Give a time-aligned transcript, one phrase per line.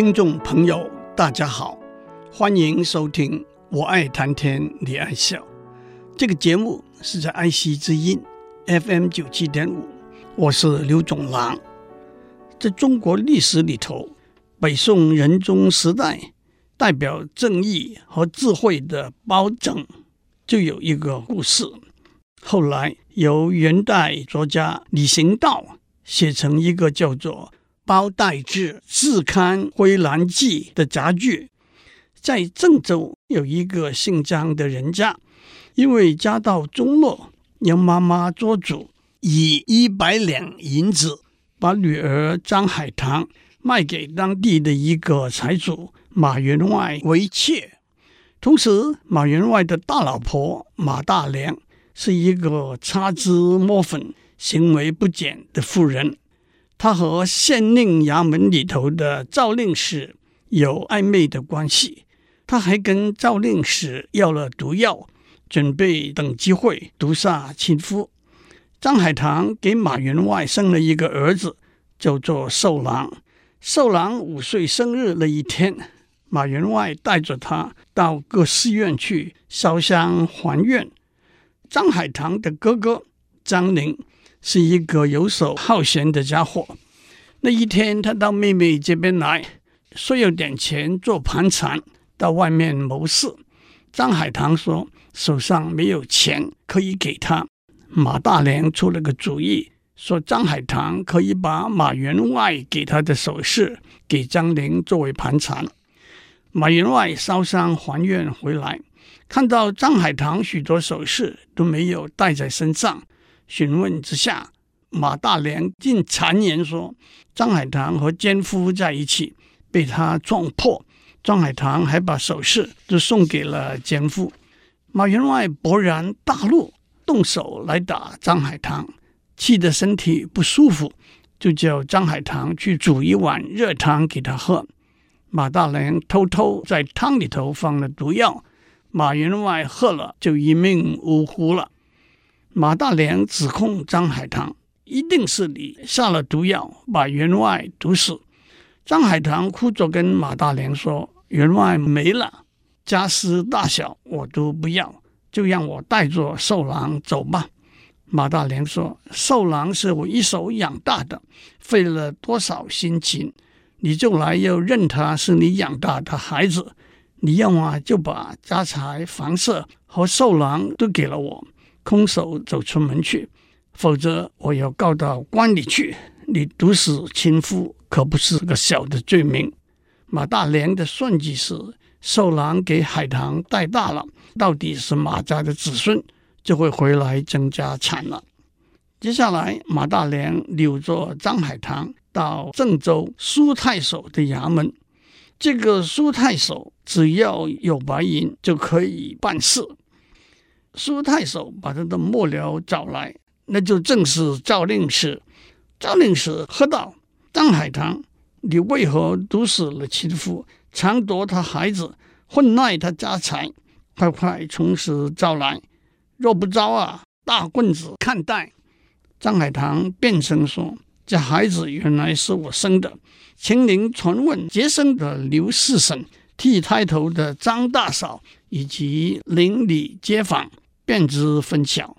[0.00, 1.78] 听众朋友，大家好，
[2.32, 5.36] 欢迎收听《我爱谈天你爱笑》
[6.16, 8.18] 这个节目，是在爱惜之音
[8.64, 9.84] FM 九七点五，
[10.36, 11.54] 我是刘总郎。
[12.58, 14.08] 在中国历史里头，
[14.58, 16.32] 北宋仁宗时代，
[16.78, 19.86] 代表正义和智慧的包拯，
[20.46, 21.70] 就有一个故事。
[22.42, 25.62] 后来由元代作家李行道
[26.04, 27.52] 写成一个叫做
[27.90, 31.48] 《包待制自看回阑记》的杂剧。
[32.20, 35.18] 在郑州有一个姓张的人家，
[35.74, 41.18] 因为家道中落，由妈妈做主，以一百两银子
[41.58, 43.28] 把女儿张海棠
[43.60, 47.72] 卖给当地的一个财主马员外为妾。
[48.40, 48.70] 同时，
[49.02, 51.58] 马员外的大老婆马大娘。
[51.92, 56.16] 是一个擦脂抹粉、行为不检的妇人。
[56.82, 60.16] 他和县令衙门里头的赵令史
[60.48, 62.06] 有暧昧的关系。
[62.46, 65.06] 他还跟赵令史要了毒药，
[65.50, 68.08] 准备等机会毒杀亲夫。
[68.80, 71.58] 张海棠给马员外生了一个儿子，
[71.98, 73.12] 叫做寿郎。
[73.60, 75.76] 寿郎五岁生日那一天，
[76.30, 80.90] 马员外带着他到各寺院去烧香还愿。
[81.68, 83.02] 张海棠的哥哥
[83.44, 83.98] 张陵
[84.42, 86.66] 是一个游手好闲的家伙。
[87.40, 89.44] 那一天，他到妹妹这边来，
[89.94, 91.80] 说有点钱做盘缠，
[92.16, 93.34] 到外面谋事。
[93.92, 97.46] 张海棠说手上没有钱可以给他。
[97.88, 105.66] 马大莲出了个主意，说张海棠可以把马员外给他的首饰给张玲作为盘缠。
[106.52, 108.80] 马员外烧伤还愿回来。
[109.28, 113.02] 看到张海棠许多首饰都没有带在身上，
[113.50, 114.52] 询问之下，
[114.90, 116.94] 马大莲竟谗言说
[117.34, 119.34] 张海棠和奸夫在一起，
[119.72, 120.86] 被他撞破。
[121.24, 124.32] 张海棠还把首饰都送给了奸夫。
[124.92, 126.72] 马员外勃然大怒，
[127.04, 128.88] 动手来打张海棠，
[129.36, 130.92] 气得身体不舒服，
[131.40, 134.64] 就叫张海棠去煮一碗热汤给他喝。
[135.28, 138.44] 马大莲偷偷在汤里头放了毒药。
[138.92, 141.70] 马员外喝了就一命呜呼了。
[142.52, 148.20] 马大莲指控张海棠，一定是你下了毒药把员外毒死。
[148.84, 152.44] 张海棠哭着跟马大莲说：“员外没了，
[152.84, 157.46] 家私大小我都不要，就让我带着寿郎走吧。”
[158.06, 161.22] 马大莲说：“寿郎是我一手养大的，
[161.60, 163.32] 费了多少心情，
[163.78, 166.72] 你就来要认他是你养大的孩子。”
[167.22, 171.46] 你要么就把家财房舍和寿郎都给了我，
[171.82, 173.26] 空手走出门去；
[173.72, 175.94] 否则我要告到官里去。
[176.26, 179.52] 你毒死亲夫可不是个小的罪名。
[180.06, 181.54] 马大良的算计是：
[182.00, 184.04] 寿郎给海棠带大了，
[184.38, 186.02] 到底是马家的子孙，
[186.42, 188.22] 就会回来争家产了。
[189.00, 194.72] 接下来，马大良留着张海棠到郑州苏太守的衙门。
[195.38, 199.62] 这个苏太守只要有白银就可以办事。
[200.74, 203.14] 苏太守把他的幕僚找来，
[203.46, 205.20] 那就正是赵令史。
[205.78, 206.94] 赵令史喝道
[207.32, 208.02] ：“张海棠，
[208.40, 211.94] 你为何毒死了亲夫，强夺他孩子，
[212.26, 213.50] 混赖他家财？
[213.96, 215.60] 快快从实招来！
[216.16, 218.52] 若不招啊，大棍子看待！”
[219.18, 222.96] 张海棠辩声说：“这孩子原来是我生的。”
[223.36, 226.04] 请您传问接生的刘四婶、
[226.40, 230.50] 剃胎头的张大嫂以及邻里街坊，
[230.86, 231.94] 便知分晓。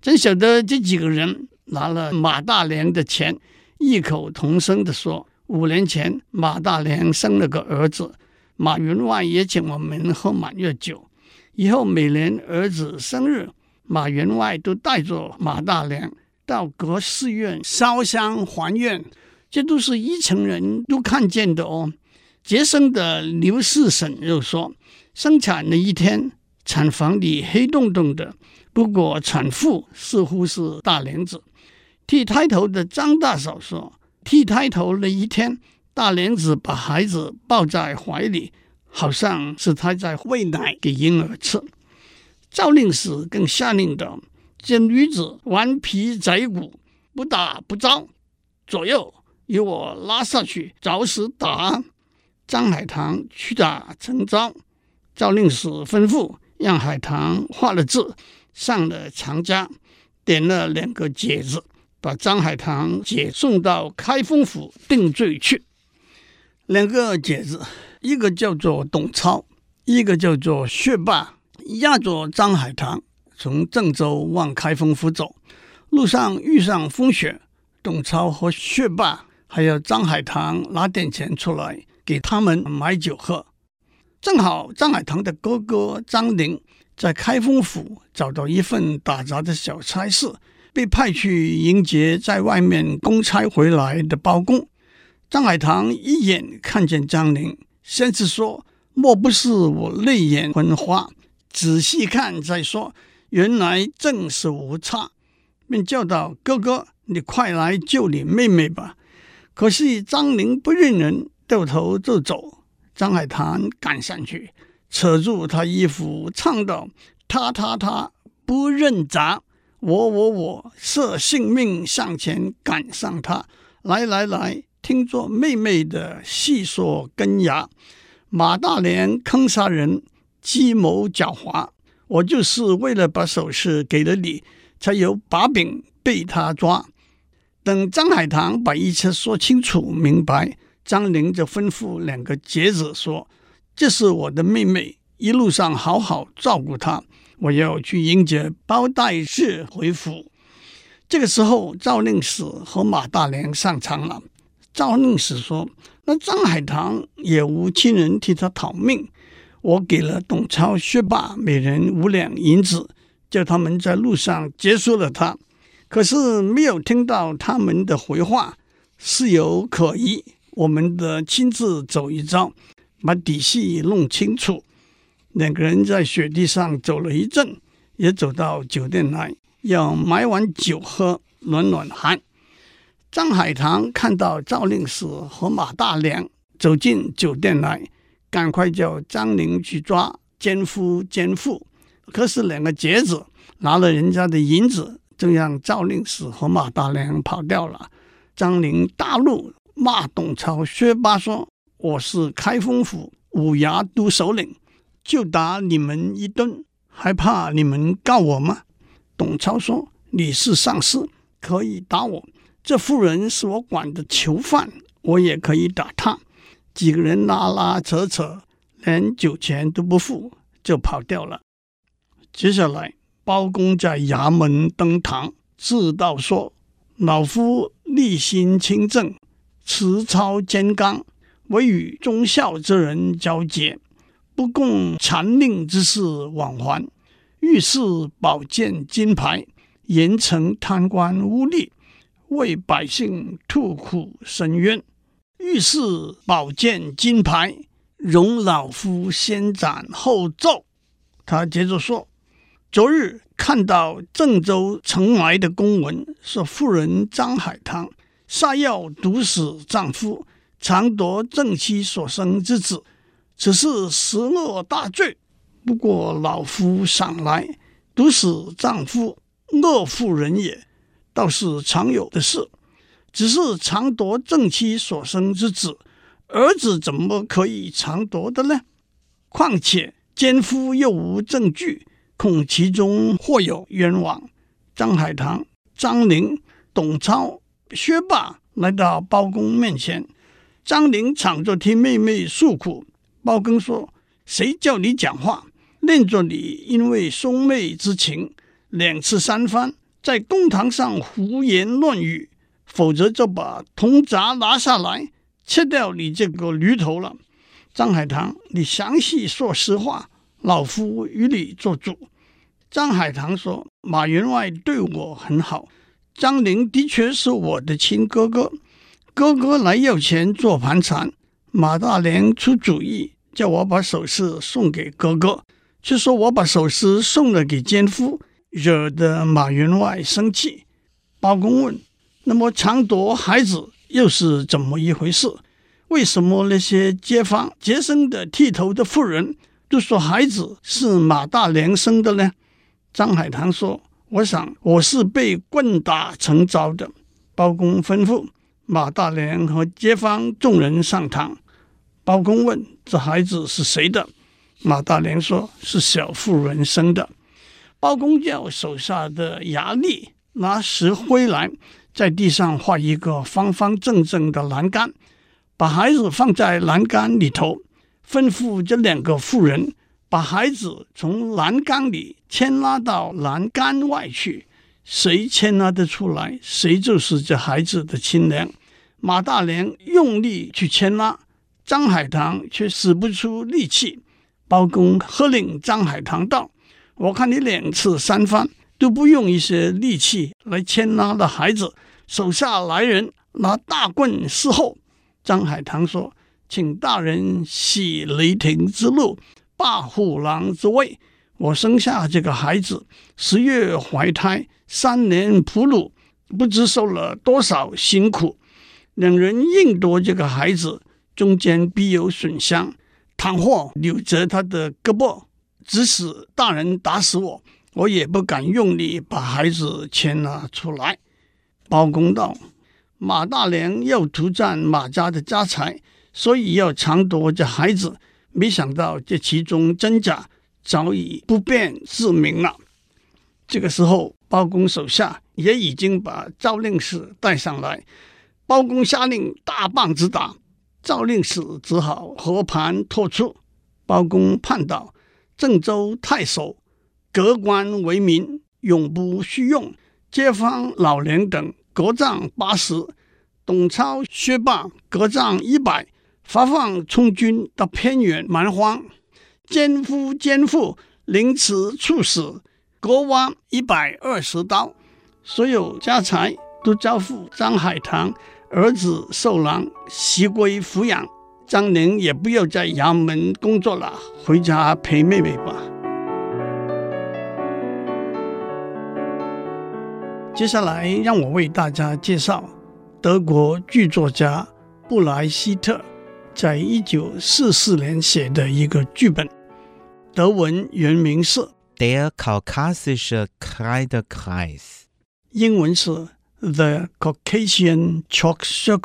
[0.00, 3.36] 真晓得这几个人拿了马大莲的钱，
[3.80, 8.12] 异口同声地说：“五年前马大莲生了个儿子，
[8.54, 11.08] 马员外也请我们喝满月酒。
[11.56, 13.48] 以后每年儿子生日，
[13.82, 16.08] 马员外都带着马大莲
[16.46, 19.04] 到各寺院烧香还愿。”
[19.50, 21.92] 这都是一城人都看见的哦。
[22.42, 24.72] 接生的刘四婶又说，
[25.14, 26.32] 生产那一天，
[26.64, 28.34] 产房里黑洞洞的，
[28.72, 31.42] 不过产妇似乎是大莲子。
[32.06, 33.92] 剃胎头的张大嫂说，
[34.24, 35.58] 剃胎头那一天，
[35.94, 38.52] 大莲子把孩子抱在怀里，
[38.86, 41.62] 好像是她在喂奶给婴儿吃。
[42.50, 44.18] 赵令史更下令的，
[44.58, 46.74] 这女子顽皮贼骨，
[47.14, 48.08] 不打不招，
[48.66, 49.14] 左右。
[49.46, 51.82] 由我拉下去，找死打！
[52.52, 54.54] 张海棠屈打成招，
[55.16, 58.14] 赵令史吩咐让海棠画了字，
[58.52, 59.66] 上了长枷，
[60.22, 61.64] 点了两个解子，
[61.98, 65.62] 把张海棠解送到开封府定罪去。
[66.66, 67.62] 两个解子，
[68.02, 69.46] 一个叫做董超，
[69.86, 71.36] 一个叫做薛霸，
[71.80, 73.02] 押着张海棠
[73.34, 75.34] 从郑州往开封府走，
[75.88, 77.40] 路上遇上风雪，
[77.82, 83.46] 董超和薛霸还有张海棠拿点钱出来给他们买酒喝。
[84.20, 86.60] 正好张海棠的哥哥张龄
[86.96, 90.32] 在开封府找到一份打杂的小差事，
[90.72, 94.68] 被派去迎接在外面公差回来的包公。
[95.28, 98.64] 张海棠一眼看见张龄，先是说
[98.94, 101.08] ：“莫不是我泪眼昏花？”
[101.50, 102.94] 仔细看再说，
[103.30, 105.10] 原来正是无差，
[105.68, 108.96] 便叫道：“哥哥，你快来救你妹妹吧！”
[109.54, 112.62] 可惜张龄不认人，掉头就走。
[112.94, 114.52] 张海棠赶上去，
[114.88, 116.88] 扯住他衣服，唱道
[117.28, 118.10] ：“他他他
[118.46, 119.42] 不认鍘，
[119.80, 123.44] 我我我舍性命向前赶上他。
[123.82, 127.68] 来来来，听着妹妹的细说根芽。
[128.30, 130.00] 马大莲坑杀人，
[130.40, 131.68] 计谋狡猾。
[132.08, 134.42] 我就是为了把首饰给了你，
[134.80, 136.86] 才有把柄被他抓。
[137.62, 143.28] 等张海棠把一切说清楚明白。”张玲就吩咐两个姐子说
[143.76, 147.02] ：“这是我的妹妹，一路上好好照顾她。
[147.38, 150.26] 我要去迎接包大士回府。”
[151.08, 154.22] 这个时候，赵令史和马大良上场了。
[154.72, 155.68] 赵令史说
[156.06, 159.08] ：“那张海棠也无亲人替他讨命，
[159.60, 162.88] 我给了董超、薛霸每人五两银子，
[163.30, 165.36] 叫他们在路上结束了他。
[165.88, 168.56] 可是没有听到他们的回话，
[168.96, 172.52] 事有可疑。”我们得亲自走一遭，
[173.02, 174.62] 把底细弄清楚。
[175.30, 177.56] 两个人在雪地上走了一阵，
[177.96, 182.20] 也走到酒店来，要买碗酒喝，暖暖寒。
[183.10, 186.28] 张海棠看到赵令史和马大莲
[186.58, 187.82] 走进酒店来，
[188.30, 191.66] 赶快叫张玲去抓奸夫奸妇。
[192.12, 193.24] 可是两个姐子
[193.58, 197.90] 拿了人家的银子，就让赵令史和马大莲跑掉了。
[198.36, 199.50] 张玲大怒。
[199.82, 204.54] 骂董超、薛霸说：“我是开封府五衙都首领，
[205.02, 208.62] 就打你们一顿，还怕你们告我吗？”
[209.18, 211.08] 董超说：“你是上司，
[211.40, 212.24] 可以打我。
[212.62, 216.16] 这妇人是我管的囚犯，我也可以打她。”
[216.72, 218.40] 几个人拉拉扯扯，
[218.84, 220.30] 连酒钱都不付，
[220.62, 221.40] 就跑掉了。
[222.32, 222.94] 接下来，
[223.24, 226.52] 包公在衙门登堂，自道说
[226.96, 229.12] ：“老夫立心清正。”
[229.64, 231.04] 持操坚刚，
[231.48, 233.78] 唯与忠孝之人交结，
[234.34, 236.86] 不共残令之事往还。
[237.40, 237.80] 遇事
[238.20, 239.46] 宝剑金牌，
[239.86, 241.70] 严惩贪官污吏，
[242.28, 244.82] 为百姓吐苦申冤。
[245.38, 245.80] 遇事
[246.24, 247.56] 宝剑金牌，
[247.96, 250.64] 容老夫先斩后奏。
[251.26, 252.06] 他接着说：
[252.70, 257.90] 昨日看到郑州呈来的公文，说妇人张海棠。
[258.32, 260.26] 杀要毒死丈夫，
[260.58, 262.82] 强夺正妻所生之子，
[263.36, 265.18] 此是十恶大罪。
[265.66, 267.46] 不过老夫想来，
[267.94, 269.18] 毒死丈夫，
[269.62, 270.66] 恶妇人也，
[271.12, 272.48] 倒是常有的事。
[273.12, 275.76] 只是强夺正妻所生之子，
[276.28, 278.62] 儿子怎么可以强夺的呢？
[279.28, 284.22] 况且奸夫又无证据，恐其中或有冤枉。
[284.74, 285.44] 张海棠、
[285.76, 286.40] 张龄、
[286.72, 287.41] 董超。
[287.74, 290.06] 薛霸来到包公面前，
[290.64, 292.84] 张龄敞着替妹妹诉苦。
[293.24, 293.92] 包公说
[294.26, 295.44] ：“谁叫你讲话？
[295.80, 298.32] 念着你因为兄妹之情，
[298.68, 302.30] 两次三番在公堂上胡言乱语，
[302.66, 305.10] 否则就把铜铡拿下来，
[305.44, 307.16] 切掉你这个驴头了。”
[307.74, 310.10] 张海棠，你详细说实话，
[310.42, 311.96] 老夫与你做主。
[312.70, 315.68] 张海棠说：“马员外对我很好。”
[316.14, 318.52] 张龄的确是我的亲哥哥，
[319.14, 321.10] 哥哥来要钱做盘缠，
[321.50, 325.42] 马大莲出主意叫我把首饰送给哥哥，
[325.82, 330.64] 却说我把首饰送了给奸夫，惹得马员外生气。
[331.18, 331.80] 包公问
[332.24, 335.28] ：“那么抢夺孩子又是怎么一回事？
[335.88, 339.36] 为什么那些街坊接生的剃头的妇人
[339.68, 342.32] 都说孩子是马大莲生的呢？”
[342.92, 343.82] 张海棠说。
[344.12, 346.90] 我想我是被棍打成招的。
[347.34, 348.26] 包公吩咐
[348.66, 351.38] 马大莲和街坊众人上堂。
[352.04, 354.06] 包公问：“这孩子是谁的？”
[354.60, 357.08] 马大莲说：“是小妇人生的。”
[357.80, 361.50] 包公叫手下的衙吏拿石灰来，
[361.94, 364.92] 在地上画一个方方正正的栏杆，
[365.56, 367.62] 把孩子放在栏杆里头，
[368.06, 369.72] 吩咐这两个妇人
[370.12, 374.46] 把孩子从栏杆里牵拉到栏杆外去。
[374.84, 378.46] 谁牵拉得出来，谁就是这孩子的亲娘。
[379.00, 381.18] 马大娘用力去牵拉，
[381.64, 384.00] 张海棠却使不出力气。
[384.46, 386.50] 包公喝令张海棠道
[386.96, 391.72] ：“我看你两次三番都不用一些力气来牵拉的孩子，
[392.06, 394.76] 手下来人拿大棍伺候。”
[395.24, 396.12] 张海棠说
[396.50, 399.16] ：“请大人洗雷霆之怒，
[399.62, 400.98] 大虎狼之威。
[401.38, 402.84] 我生下这个孩子，
[403.16, 405.92] 十月怀胎，三年哺乳，
[406.36, 408.36] 不知受了多少辛苦。
[408.94, 410.82] 两人硬夺这个孩子，
[411.14, 412.74] 中间必有损伤。
[413.16, 415.22] 倘或扭折他的胳膊，
[415.64, 417.40] 即使大人打死我，
[417.74, 420.98] 我也不敢用力把孩子牵了出来。”
[421.70, 422.36] 包公道。
[422.98, 425.80] 马大娘要图占马家的家财，
[426.12, 427.96] 所以要强夺这孩子。
[428.32, 430.28] 没想到这其中真假
[430.62, 432.56] 早已不辨自明了。
[433.46, 437.84] 这个时候，包公手下也已经把赵令史带上来。
[438.46, 440.34] 包公下令大棒子打，
[440.82, 443.36] 赵令史只好和盘托出。
[443.86, 444.94] 包公判道：
[445.36, 446.56] 郑州太守
[447.12, 449.74] 革官为民，永不续用，
[450.10, 451.54] 街坊老年等。
[451.74, 452.74] 各杖八十，
[453.46, 455.86] 董超、薛霸各杖一百，
[456.24, 458.82] 发放充军到偏远蛮荒，
[459.46, 462.42] 奸夫奸妇凌迟处死，
[462.80, 464.72] 国王一百二十刀，
[465.22, 468.14] 所有家财都交付张海棠
[468.50, 471.06] 儿子受郎袭归抚养，
[471.46, 473.92] 张宁也不要在衙门工作了，
[474.24, 475.56] 回家陪妹妹吧。
[480.34, 482.42] 接下来，让我为大家介绍
[483.02, 484.48] 德国剧作家
[484.88, 485.78] 布莱希特
[486.34, 489.28] 在一九四四年写的一个剧本，
[490.14, 491.40] 德文原名是
[491.76, 494.58] 《Der Kaukasische Kreidekreis》，
[495.30, 495.90] 英文是
[496.40, 498.78] 《The Caucasian Chalk Circle》，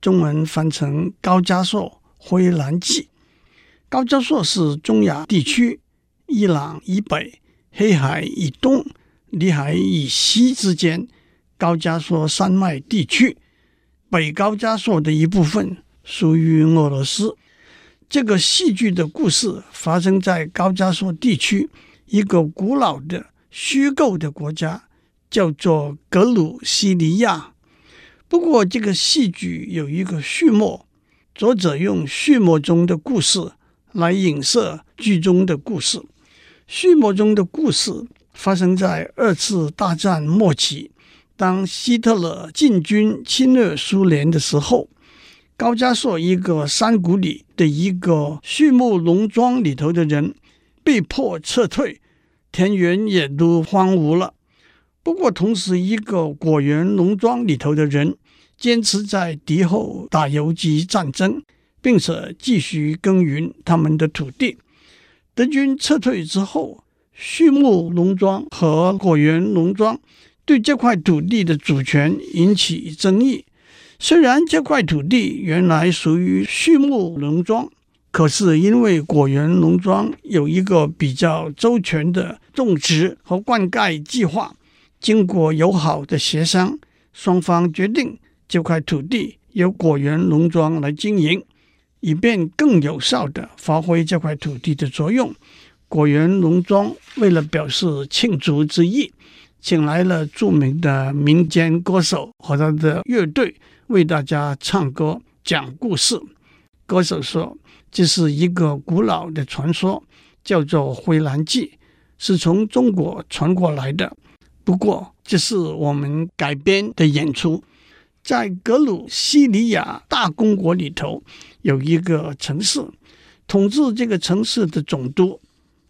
[0.00, 3.08] 中文翻成高加索灰蓝记。
[3.88, 5.80] 高加索是中亚地区，
[6.26, 8.84] 伊朗以北，黑海以东。
[9.30, 11.08] 里海以西之间，
[11.56, 13.38] 高加索山脉地区，
[14.10, 17.36] 北高加索的一部分属于俄罗斯。
[18.08, 21.70] 这个戏剧的故事发生在高加索地区
[22.06, 24.84] 一个古老的虚构的国家，
[25.30, 27.52] 叫做格鲁西尼亚。
[28.28, 30.86] 不过，这个戏剧有一个序幕，
[31.34, 33.52] 作者用序幕中的故事
[33.92, 36.02] 来影射剧中的故事。
[36.66, 38.06] 序幕中的故事。
[38.34, 40.90] 发生在二次大战末期，
[41.36, 44.88] 当希特勒进军侵略苏联的时候，
[45.62, 50.34] 高加索一个山谷里的一个畜牧农庄里头的人
[50.82, 52.00] 被迫撤退，
[52.50, 54.34] 田园也都荒芜了。
[55.04, 58.16] 不过，同时一个果园农庄里头的人
[58.58, 61.40] 坚持在敌后打游击战争，
[61.80, 64.58] 并且继续耕耘他们的土地。
[65.32, 66.82] 德军撤退之后。
[67.14, 70.00] 畜牧农庄和果园农庄
[70.46, 73.44] 对这块土地的主权引起争议。
[74.04, 77.68] 虽然这块土地原来属于畜牧农庄，
[78.10, 84.56] 可是因为果园农庄有一个比较周全的种植和灌溉计划，
[85.00, 86.76] 经过友好的协商，
[87.12, 88.18] 双方决定
[88.48, 91.40] 这块土地由果园农庄来经营，
[92.00, 95.32] 以便更有效地发挥这块土地的作用。
[95.86, 99.12] 果园农庄为了表示庆祝之意，
[99.60, 103.54] 请来了著名的民间歌手和他的乐队
[103.92, 106.18] 为大家唱歌讲故事。
[106.86, 107.56] 歌手说
[107.92, 110.02] ：“这是一个古老的传说，
[110.42, 111.66] 叫做《灰蓝记》，
[112.16, 114.16] 是从中国传过来的。
[114.64, 117.62] 不过，这是我们改编的演出。
[118.24, 121.22] 在格鲁西里亚大公国里头，
[121.60, 122.82] 有一个城市，
[123.46, 125.38] 统治这个城市的总督。”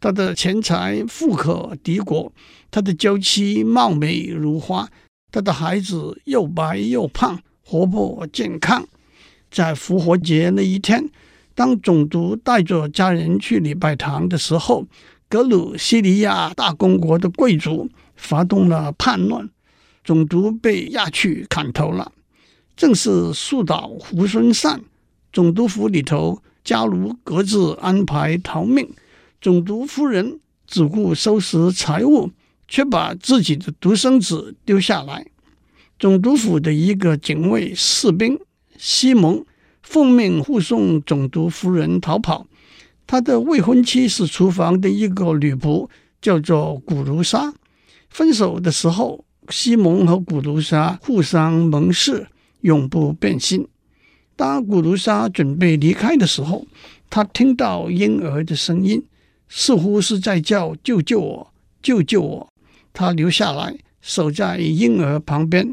[0.01, 2.33] 他的钱财富可敌国，
[2.73, 4.89] 他的娇妻貌美如花，
[5.31, 7.41] 他的孩子又白又胖，
[7.73, 8.87] 活泼健康。
[9.51, 11.09] 在复活节那一天，
[11.55, 14.85] 当总督带着家人去礼拜堂的时候，
[15.27, 19.49] 格鲁西尼亚大公国的贵族发动了叛乱，
[20.05, 22.13] 总督被押去砍头了。
[22.77, 24.83] 正是树倒猢狲散，
[25.33, 28.87] 总督府里头家奴各自安排逃命。
[29.41, 32.31] 总督夫人只顾收拾财物，
[32.69, 35.27] 却把自己的独生子丢下来。
[36.03, 38.37] 总督府的一个警卫士兵
[38.77, 39.47] 西蒙
[39.85, 42.49] 奉命护送总督夫人逃跑。
[43.07, 45.89] 他的未婚妻是厨房的一个女仆，
[46.21, 47.55] 叫做古卢莎。
[48.11, 52.27] 分手的时候，西蒙和古卢莎互相盟誓，
[52.63, 53.69] 永不变心。
[54.35, 56.67] 当古卢莎准备离开的时候，
[57.09, 59.01] 他听到婴儿的声音，
[59.49, 62.53] 似乎是在叫“救救我，救救我”。
[62.93, 65.73] 他留下来，守在婴儿旁边。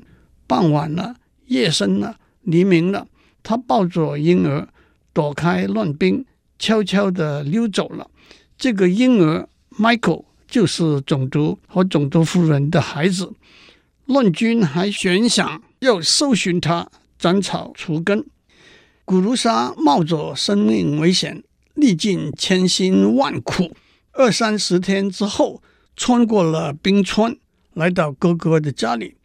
[0.50, 1.16] 傍晚了，
[1.46, 3.06] 夜深了，黎明了，
[3.44, 4.68] 他抱着婴儿，
[5.14, 6.26] 躲开乱兵。
[6.58, 8.10] 悄悄地溜走了。
[8.58, 13.32] 这个婴儿 Michael 就是总督和总督夫人的孩子。
[14.06, 18.26] 乱军还悬想要搜寻他，斩草除根。
[19.06, 21.42] 古卢莎冒着生命危险，
[21.76, 23.72] 历尽千辛万苦，
[24.12, 25.62] 二三十天之后，
[25.96, 27.38] 穿过了冰川，
[27.74, 29.16] 来到哥哥的家里。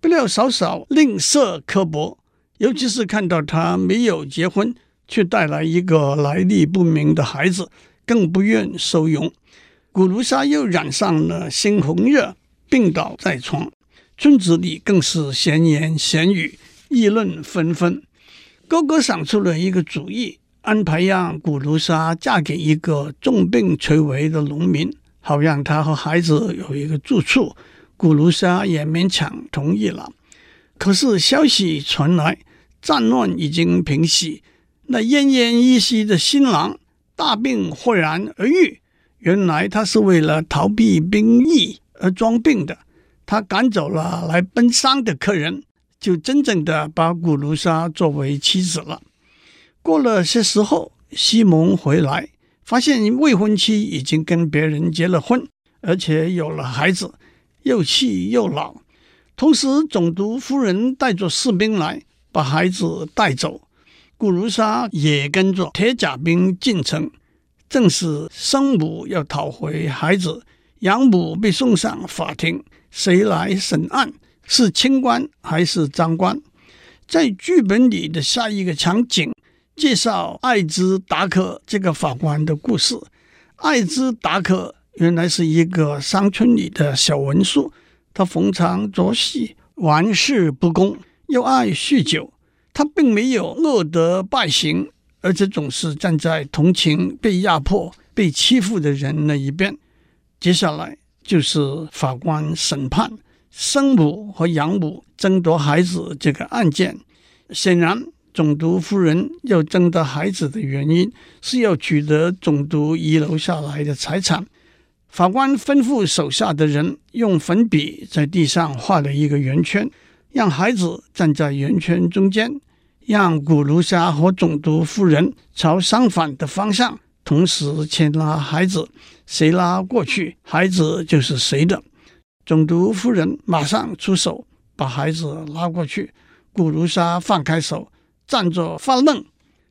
[0.00, 2.18] 不料嫂嫂吝啬刻薄，
[2.58, 4.74] 尤其是看到他没有结婚。
[5.10, 7.70] 却带来一个来历不明的孩子，
[8.04, 9.32] 更不愿收容。
[9.90, 12.36] 古卢莎又染上了猩红热，
[12.68, 13.72] 病倒在床。
[14.18, 16.58] 村子里更是闲言闲语，
[16.90, 18.02] 议论纷纷。
[18.68, 27.56] 哥哥想出了一个主意，安排让古卢莎嫁给一个重病垂危的农民，好让她和孩子有一个住处。
[27.98, 30.10] 古卢莎也勉强同意了。
[30.78, 32.38] 可是消息传来，
[32.80, 34.42] 战乱已经平息。
[34.86, 36.78] 那奄奄一息的新郎
[37.16, 38.80] 大病豁然而愈，
[39.18, 42.78] 原来他是为了逃避兵役而装病的。
[43.26, 45.64] 他赶走了来奔丧的客人，
[46.00, 49.02] 就真正的把古卢莎作为妻子了。
[49.82, 52.28] 过了些时候，西蒙回来，
[52.64, 55.46] 发现未婚妻已经跟别人结了婚，
[55.80, 57.12] 而且有了孩子，
[57.62, 58.82] 又气又恼。
[59.36, 63.60] 同时，总督夫人带着士兵来，把孩子带走。
[64.16, 67.08] 古如莎也跟着铁甲兵进城，
[67.68, 70.42] 正是生母要讨回孩子，
[70.80, 74.12] 养母被送上法庭，谁来审案？
[74.42, 76.40] 是清官还是赃官？
[77.06, 79.32] 在剧本里的下一个场景，
[79.76, 82.98] 介绍艾兹达克这个法官的故事。
[83.56, 87.72] 艾兹达克原来是一个山村里的小文书，
[88.12, 90.96] 他逢场作戏，玩世不恭，
[91.28, 92.32] 又爱酗酒。
[92.72, 99.76] 他并没有恶德败行，而且总是站在同情被压迫、被欺负的人那一边。
[100.40, 101.60] 接下来就是
[101.92, 103.12] 法官审判
[103.50, 106.98] 生母和养母争夺孩子这个案件。
[107.50, 114.44] 显然，总督夫人要争夺孩子的原因是要取得总督遗留下来的财产。
[115.08, 119.90] 法官吩咐手下的人用粉笔在地上画了一个圆圈，
[120.30, 122.60] 让孩子站在圆圈中间。
[123.06, 128.86] 让古卢莎和总督夫人朝相反的方向同时牵拉孩子，
[129.24, 131.82] 谁拉过去，孩子就是谁的。
[132.44, 136.12] 总督夫人马上出手，把孩子拉过去。
[136.52, 137.90] 古卢莎放开手，
[138.26, 139.24] 站着发愣。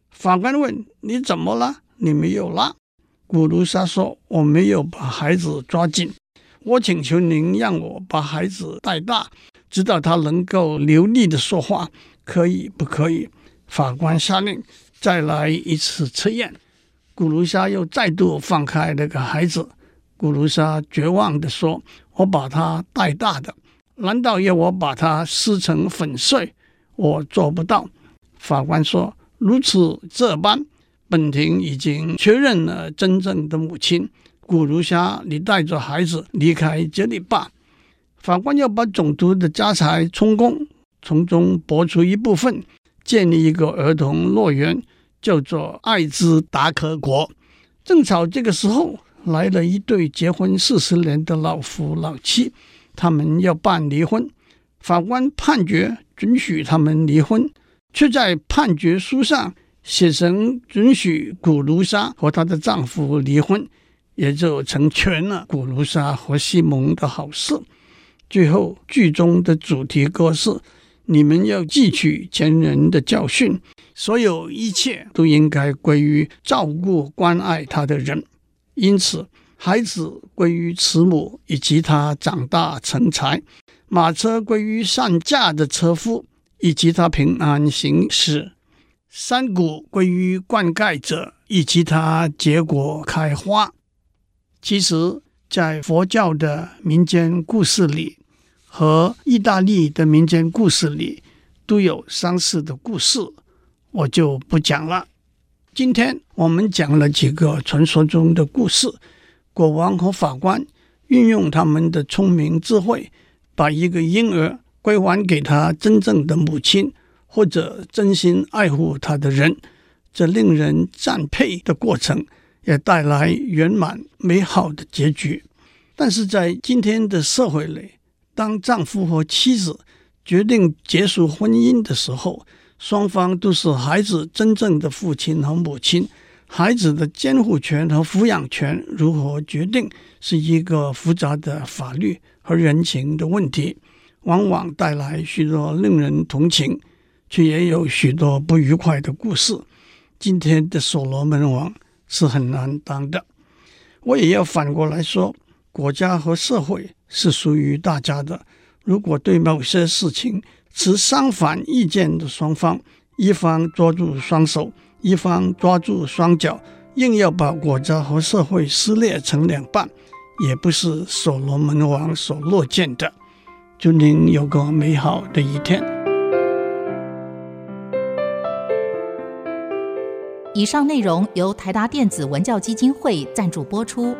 [0.10, 1.82] 法官问：“你怎么了？
[1.98, 2.74] 你没有拉？”
[3.28, 6.14] 古卢莎说：“我没有把孩子抓紧，
[6.64, 9.30] 我请求您让我把孩子带大，
[9.70, 11.90] 直到他能够流利的说话。”
[12.24, 13.30] 可以不可以？
[13.68, 14.62] 法官下令
[15.00, 16.54] 再来一次测验。
[17.16, 19.70] 古卢莎又再度放开那个孩子。
[20.18, 21.82] 古卢莎绝望地说
[22.16, 23.56] ：“我把他带大的，
[23.96, 26.54] 难道要我把他撕成粉碎？
[26.98, 27.88] 我做不到。”
[28.38, 30.66] 法官说：“如此这般，
[31.10, 34.10] 本庭已经确认了真正的母亲。
[34.42, 37.52] 古如霞，你带着孩子离开这里吧。”
[38.18, 40.68] 法官要把总督的家财充公。
[41.02, 42.64] 从中拨出一部分，
[43.04, 44.82] 建立一个儿童乐园，
[45.22, 47.30] 叫做艾兹达克国。
[47.86, 52.52] 正巧这个时候来了一对结婚四十年的老夫老妻，
[52.96, 54.28] 他们要办离婚。
[54.80, 57.50] 法官判决准许他们离婚，
[57.94, 59.54] 却在判决书上
[59.88, 63.66] 写成准许古卢莎和她的丈夫离婚，
[64.16, 67.58] 也就成全了古卢莎和西蒙的好事。
[68.30, 70.60] 最后剧中的主题歌是。
[71.10, 73.58] 你们要记取前人的教训，
[73.96, 78.26] 所有一切都应该归于照顾关爱他的人。
[78.74, 83.40] 因此，孩子归于慈母以及他长大成才；
[83.88, 86.26] 马车归于善驾的车夫
[86.60, 88.52] 以及他平安行驶；
[89.10, 93.74] 山谷归于灌溉者以及他结果开花。
[94.62, 98.18] 其实，在佛教的民间故事里，
[98.66, 101.24] 和意大利的民间故事里
[101.66, 103.20] 都有相似的故事。
[103.92, 105.08] 我就不讲了。
[105.74, 108.88] 今天我们讲了几个传说中的故事，
[109.54, 110.66] 国王和法官
[111.08, 113.12] 运用他们的聪明智慧，
[113.56, 116.94] 把一个婴儿归还给他真正的母亲
[117.28, 119.56] 或者真心爱护他的人，
[120.12, 122.26] 这令人赞佩的过程
[122.64, 125.44] 也带来圆满美好的结局。
[125.96, 127.92] 但是在今天的社会里，
[128.34, 129.80] 当丈夫和妻子
[130.26, 132.46] 决定结束婚姻的时候，
[132.80, 136.08] 双方都是孩子真正的父亲和母亲，
[136.48, 139.90] 孩子的监护权和抚养权如何决定，
[140.22, 143.76] 是一个复杂的法律和人情的问题，
[144.22, 146.80] 往往带来许多令人同情，
[147.30, 149.60] 却也有许多不愉快的故事。
[150.20, 151.74] 今天的所罗门王
[152.08, 153.26] 是很难当的。
[154.02, 155.36] 我也要反过来说，
[155.72, 158.46] 国家和社会是属于大家的。
[158.84, 160.42] 如果对某些事情，
[160.74, 162.80] 持相反意见的双方，
[163.18, 166.62] 一方抓住双手，一方抓住双脚，
[166.96, 169.90] 硬要把国家和社会撕裂成两半，
[170.48, 173.14] 也不是所罗门王所乐见的。
[173.78, 175.97] 祝您有个美好的一天。
[180.58, 184.16] 以上内容由台达电子文教基金会赞助播出。